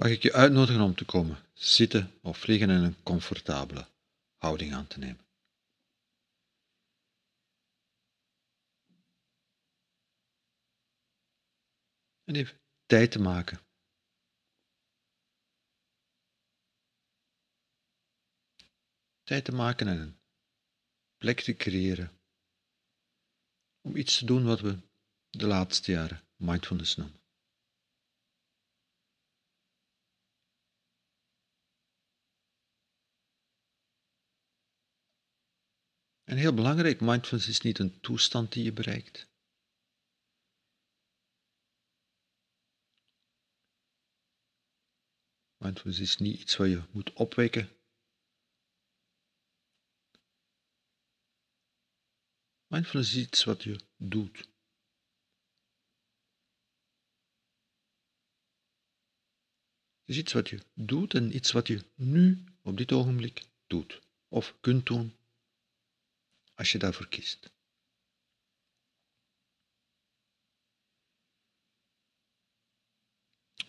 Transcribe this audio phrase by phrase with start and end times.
[0.00, 3.88] mag ik je uitnodigen om te komen zitten of liggen en een comfortabele
[4.36, 5.26] houding aan te nemen.
[12.24, 13.60] En even tijd te maken.
[19.22, 20.20] Tijd te maken en een
[21.16, 22.20] plek te creëren
[23.80, 24.78] om iets te doen wat we
[25.30, 27.19] de laatste jaren mindfulness noemen.
[36.30, 39.28] En heel belangrijk, mindfulness is niet een toestand die je bereikt.
[45.56, 47.68] Mindfulness is niet iets wat je moet opwekken.
[52.66, 54.38] Mindfulness is iets wat je doet.
[54.38, 54.48] Het
[60.04, 64.60] is iets wat je doet en iets wat je nu, op dit ogenblik, doet of
[64.60, 65.18] kunt doen
[66.60, 67.52] als je daarvoor kiest.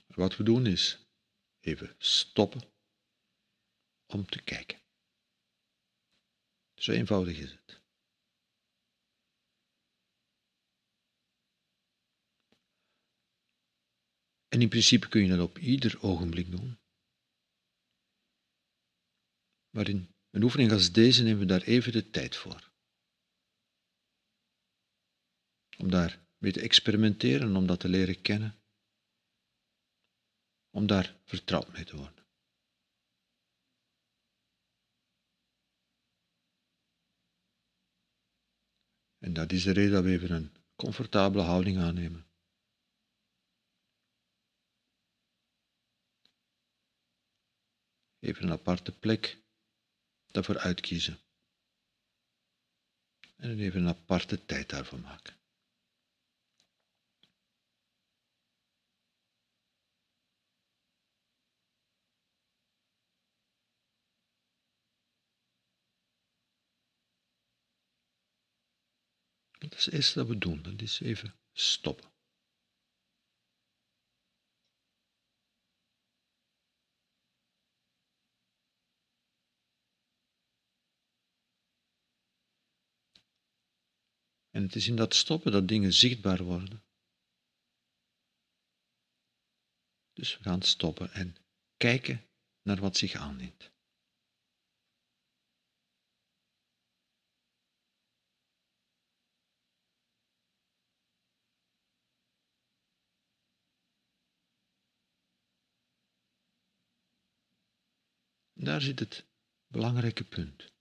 [0.08, 1.06] Wat we doen is
[1.60, 2.62] even stoppen
[4.06, 4.82] om te kijken.
[6.74, 7.82] Zo eenvoudig is het.
[14.48, 16.80] En in principe kun je dat op ieder ogenblik doen.
[19.70, 22.71] Maar in een oefening als deze nemen we daar even de tijd voor.
[25.82, 28.62] Om daar mee te experimenteren, om dat te leren kennen,
[30.70, 32.26] om daar vertrouwd mee te worden.
[39.18, 42.26] En dat is de reden dat we even een comfortabele houding aannemen.
[48.20, 49.38] Even een aparte plek
[50.26, 51.20] daarvoor uitkiezen.
[53.36, 55.41] En even een aparte tijd daarvoor maken.
[69.70, 70.62] Dat is het eerste dat we doen.
[70.62, 72.10] Dat is even stoppen.
[84.50, 86.84] En het is in dat stoppen dat dingen zichtbaar worden.
[90.14, 91.36] Dus we gaan stoppen en
[91.78, 92.28] kijken
[92.62, 93.72] naar wat zich aandient.
[108.64, 109.26] Daar zit het
[109.68, 110.72] belangrijke punt.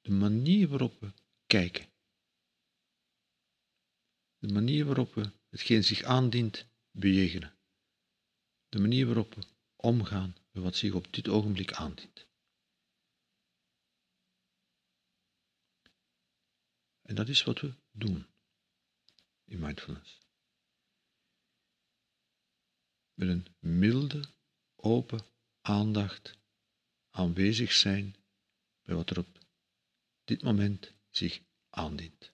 [0.00, 1.12] De manier waarop we
[1.46, 1.92] kijken.
[4.38, 7.56] De manier waarop we hetgeen zich aandient bejegenen.
[8.68, 9.42] De manier waarop we
[9.76, 12.26] omgaan met wat zich op dit ogenblik aandient.
[17.02, 18.26] En dat is wat we doen
[19.44, 20.20] in mindfulness.
[23.12, 24.24] Met een milde,
[24.76, 25.32] open
[25.64, 26.38] aandacht
[27.10, 28.16] aanwezig zijn
[28.82, 29.38] bij wat er op
[30.24, 32.32] dit moment zich aandient.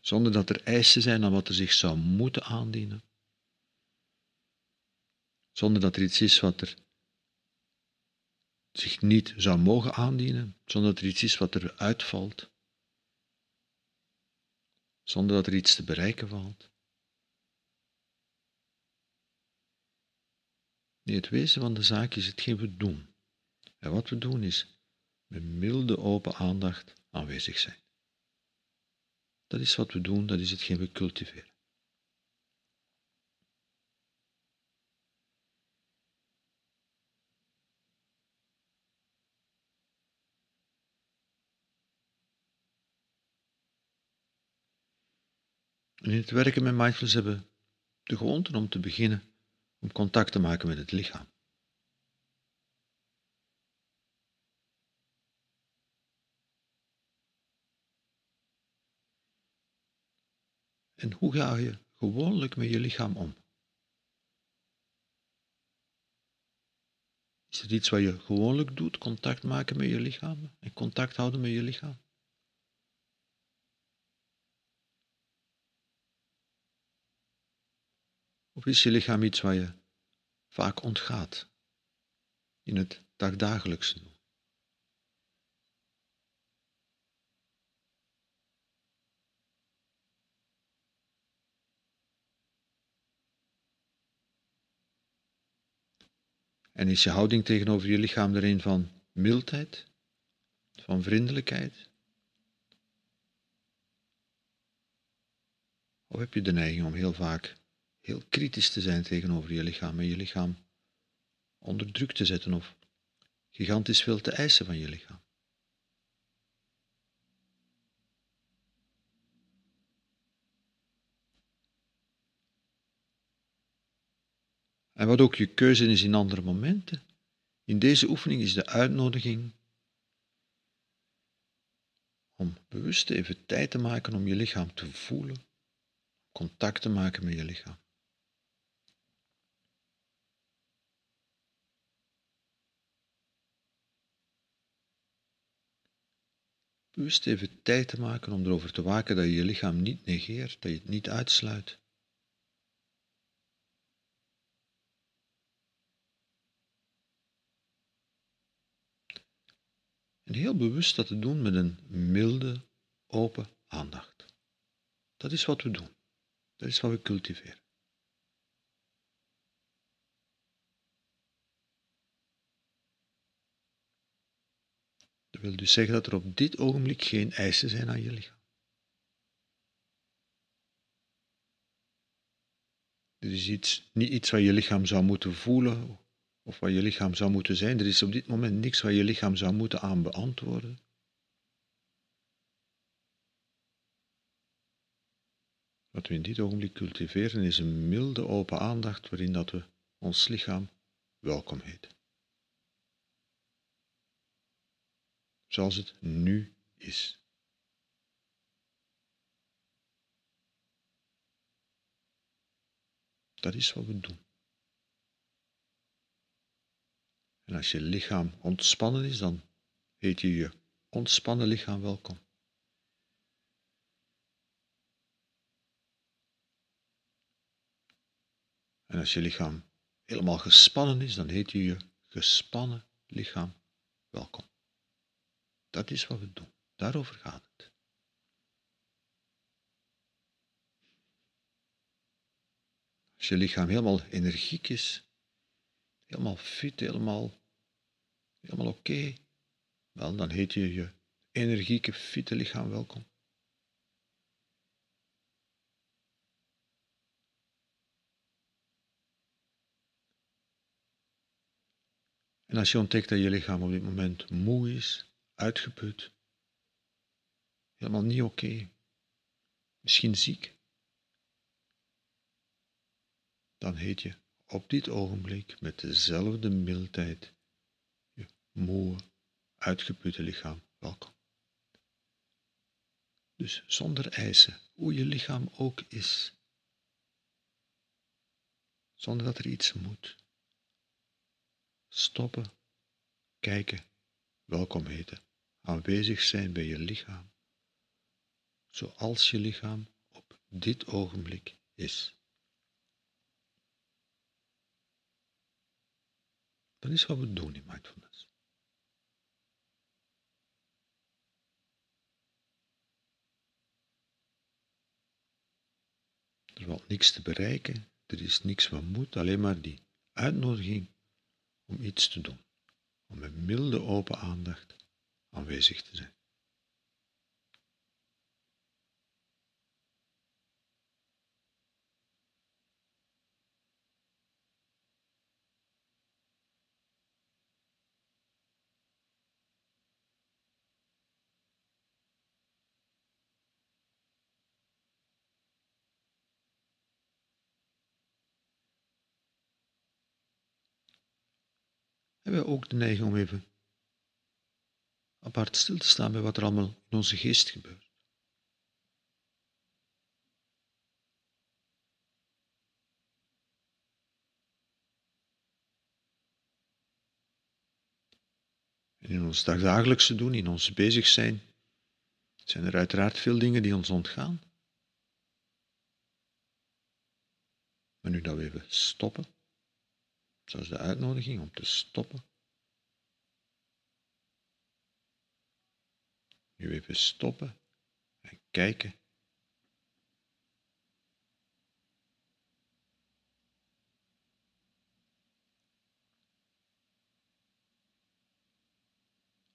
[0.00, 3.02] Zonder dat er eisen zijn aan wat er zich zou moeten aandienen.
[5.52, 6.76] Zonder dat er iets is wat er
[8.72, 12.50] zich niet zou mogen aandienen, zonder dat er iets is wat er uitvalt,
[15.02, 16.70] zonder dat er iets te bereiken valt.
[21.14, 23.14] Het wezen van de zaak is hetgeen we doen.
[23.78, 24.78] En wat we doen is
[25.26, 27.78] met milde open aandacht aanwezig zijn.
[29.46, 31.48] Dat is wat we doen, dat is hetgeen we cultiveren.
[46.00, 47.50] in het werken met mindfulness hebben
[48.02, 49.29] de gewoonte om te beginnen
[49.80, 51.26] om contact te maken met het lichaam.
[60.94, 63.34] En hoe ga je gewoonlijk met je lichaam om?
[67.48, 71.40] Is het iets wat je gewoonlijk doet, contact maken met je lichaam en contact houden
[71.40, 71.98] met je lichaam?
[78.60, 79.72] Of is je lichaam iets waar je
[80.48, 81.48] vaak ontgaat
[82.62, 84.00] in het dagdagelijkse?
[96.72, 99.86] En is je houding tegenover je lichaam er een van mildheid,
[100.70, 101.88] van vriendelijkheid?
[106.06, 107.58] Of heb je de neiging om heel vaak
[108.00, 110.56] heel kritisch te zijn tegenover je lichaam en je lichaam
[111.58, 112.74] onder druk te zetten of
[113.50, 115.20] gigantisch veel te eisen van je lichaam?
[124.92, 127.02] En wat ook je keuze is in andere momenten.
[127.64, 129.52] In deze oefening is de uitnodiging
[132.34, 135.36] om bewust even tijd te maken om je lichaam te voelen,
[136.32, 137.78] contact te maken met je lichaam.
[147.00, 150.62] Bewust even tijd te maken om erover te waken dat je je lichaam niet negeert,
[150.62, 151.78] dat je het niet uitsluit.
[160.22, 162.60] En heel bewust dat te doen met een milde,
[163.06, 164.26] open aandacht.
[165.16, 165.88] Dat is wat we doen.
[166.56, 167.69] Dat is wat we cultiveren.
[175.40, 178.38] Dat wil dus zeggen dat er op dit ogenblik geen eisen zijn aan je lichaam.
[183.18, 185.98] Er is iets, niet iets wat je lichaam zou moeten voelen
[186.42, 187.78] of wat je lichaam zou moeten zijn.
[187.78, 190.78] Er is op dit moment niks wat je lichaam zou moeten aan beantwoorden.
[195.90, 199.62] Wat we in dit ogenblik cultiveren is een milde open aandacht waarin dat we
[199.98, 200.70] ons lichaam
[201.18, 201.99] welkom heten.
[205.50, 207.18] Zoals het nu is.
[213.34, 214.18] Dat is wat we doen.
[217.44, 219.42] En als je lichaam ontspannen is, dan
[219.96, 220.50] heet je je
[220.88, 222.18] ontspannen lichaam welkom.
[228.86, 229.70] En als je lichaam
[230.04, 231.76] helemaal gespannen is, dan heet je je
[232.08, 233.54] gespannen lichaam
[234.10, 234.48] welkom.
[235.70, 236.52] Dat is wat we doen.
[236.76, 237.72] Daarover gaat het.
[243.16, 245.08] Als je lichaam helemaal energiek is,
[246.06, 247.40] helemaal fit, helemaal
[248.40, 249.14] helemaal oké,
[249.92, 250.92] wel, dan heet je je
[251.30, 253.08] energieke, fitte lichaam welkom.
[262.46, 265.09] En als je ontdekt dat je lichaam op dit moment moe is,
[265.40, 266.12] uitgeput,
[267.76, 268.70] helemaal niet oké,
[269.80, 270.58] misschien ziek,
[273.58, 277.34] dan heet je op dit ogenblik met dezelfde mildheid
[278.52, 278.98] moe,
[279.56, 281.14] uitgeputte lichaam welkom.
[283.36, 286.34] Dus zonder eisen, hoe je lichaam ook is.
[288.94, 290.16] Zonder dat er iets moet.
[291.88, 292.52] Stoppen,
[293.38, 293.84] kijken,
[294.44, 295.22] welkom heten,
[295.60, 297.32] aanwezig zijn bij je lichaam,
[298.70, 302.14] zoals je lichaam op dit ogenblik is.
[306.78, 308.28] Dat is wat we doen in mindfulness.
[316.54, 320.90] Er valt niks te bereiken, er is niks wat moet, alleen maar die uitnodiging
[321.64, 322.44] om iets te doen,
[323.06, 324.79] om met milde open aandacht
[325.30, 326.14] aanwezig te zijn.
[352.22, 353.44] hebben we ook de neiging om even
[355.30, 357.88] apart stil te staan bij wat er allemaal in onze geest gebeurt.
[368.98, 371.40] In ons dagdagelijkse doen, in ons bezig zijn,
[372.44, 374.42] zijn er uiteraard veel dingen die ons ontgaan.
[378.00, 379.24] Maar nu dat we even stoppen,
[380.44, 382.29] zoals de uitnodiging om te stoppen.
[386.60, 387.58] Nu even stoppen
[388.20, 388.94] en kijken.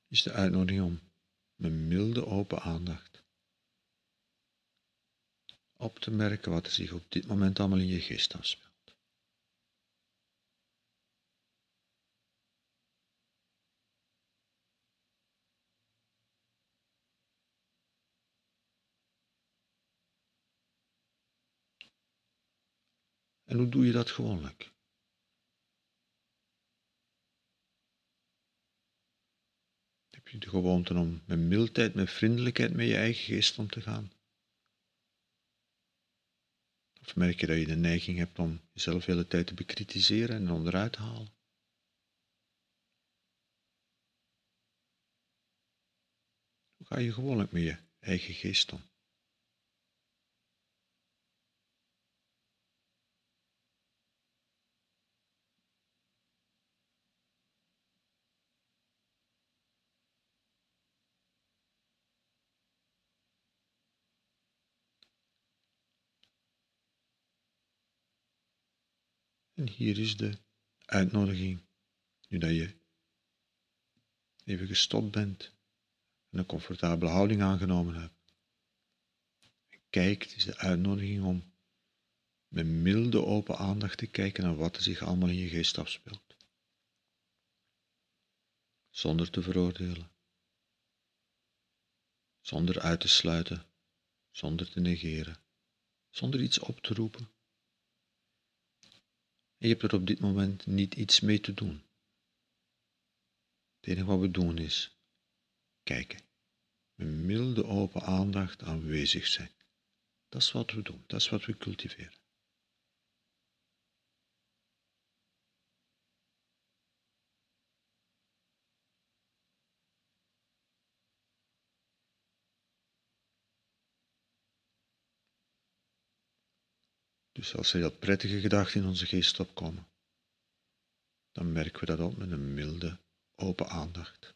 [0.08, 1.12] Is de uitnodiging om
[1.56, 3.24] met milde open aandacht
[5.78, 8.75] op te merken wat er zich op dit moment allemaal in je geest afspeelt.
[23.66, 24.74] Hoe doe je dat gewoonlijk?
[30.10, 33.82] Heb je de gewoonte om met mildheid, met vriendelijkheid met je eigen geest om te
[33.82, 34.12] gaan?
[37.02, 40.36] Of merk je dat je de neiging hebt om jezelf de hele tijd te bekritiseren
[40.36, 41.34] en onderuit te halen?
[46.76, 48.95] Hoe ga je gewoonlijk met je eigen geest om?
[69.70, 70.38] Hier is de
[70.86, 71.66] uitnodiging,
[72.28, 72.76] nu dat je
[74.44, 75.54] even gestopt bent
[76.30, 78.34] en een comfortabele houding aangenomen hebt.
[79.70, 81.54] En kijkt, is de uitnodiging om
[82.48, 86.36] met milde open aandacht te kijken naar wat er zich allemaal in je geest afspeelt.
[88.90, 90.12] Zonder te veroordelen,
[92.42, 93.66] zonder uit te sluiten,
[94.32, 95.38] zonder te negeren,
[96.10, 97.34] zonder iets op te roepen
[99.58, 101.84] je hebt er op dit moment niet iets mee te doen.
[103.80, 104.98] Het enige wat we doen is
[105.84, 106.20] kijken.
[106.96, 109.52] Met milde open aandacht aanwezig zijn.
[110.30, 112.25] Dat is wat we doen, dat is wat we cultiveren.
[127.36, 129.88] Dus als er dat prettige gedachten in onze geest opkomen,
[131.32, 133.00] dan merken we dat op met een milde,
[133.36, 134.34] open aandacht.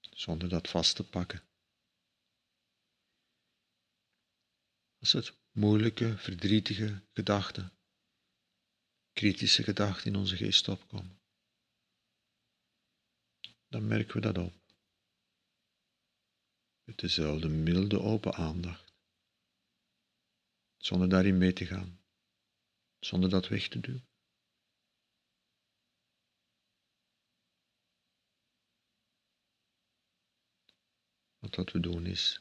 [0.00, 1.42] Zonder dat vast te pakken.
[4.98, 7.72] Als het moeilijke, verdrietige gedachten,
[9.12, 11.20] kritische gedachten in onze geest opkomen,
[13.68, 14.54] dan merken we dat op.
[16.84, 18.85] Met dezelfde milde, open aandacht
[20.86, 22.00] zonder daarin mee te gaan,
[22.98, 24.08] zonder dat weg te duwen.
[31.38, 32.40] Want wat we doen is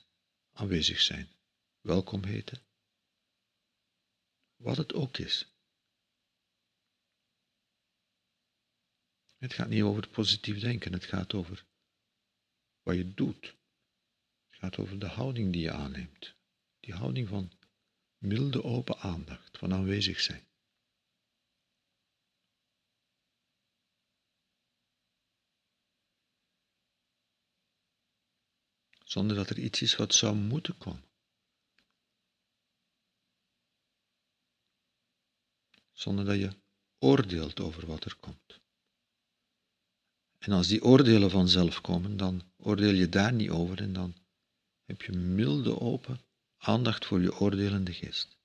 [0.51, 1.29] aanwezig zijn,
[1.81, 2.65] welkom heten,
[4.55, 5.53] wat het ook is.
[9.37, 11.65] Het gaat niet over positief denken, het gaat over
[12.81, 13.55] wat je doet.
[14.47, 16.35] Het gaat over de houding die je aanneemt.
[16.79, 17.51] Die houding van
[18.17, 20.47] milde open aandacht van aanwezig zijn.
[29.03, 31.03] Zonder dat er iets is wat zou moeten komen.
[35.91, 36.55] Zonder dat je
[36.99, 38.59] oordeelt over wat er komt.
[40.37, 44.15] En als die oordelen vanzelf komen, dan oordeel je daar niet over en dan
[44.83, 46.24] heb je milde open
[46.65, 48.37] aandacht voor je oordelende geest.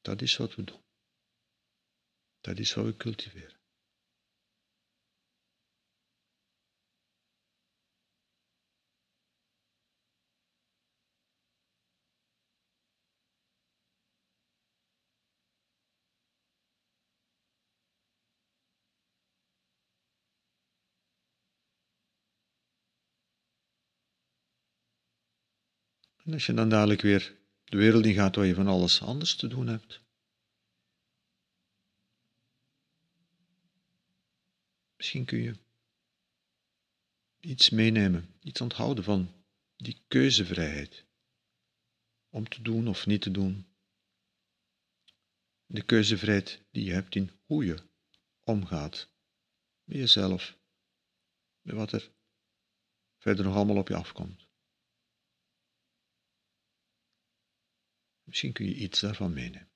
[0.00, 0.80] Dat is wat we doen.
[2.40, 3.57] Dat is wat we cultiveren.
[26.28, 29.34] En als je dan dadelijk weer de wereld in gaat waar je van alles anders
[29.34, 30.00] te doen hebt.
[34.96, 35.54] Misschien kun je
[37.40, 39.32] iets meenemen, iets onthouden van
[39.76, 41.04] die keuzevrijheid
[42.28, 43.66] om te doen of niet te doen.
[45.66, 47.76] De keuzevrijheid die je hebt in hoe je
[48.40, 49.08] omgaat
[49.84, 50.56] met jezelf,
[51.60, 52.10] met wat er
[53.18, 54.47] verder nog allemaal op je afkomt.
[58.28, 59.67] Misschien kun je iets daarvan meenemen.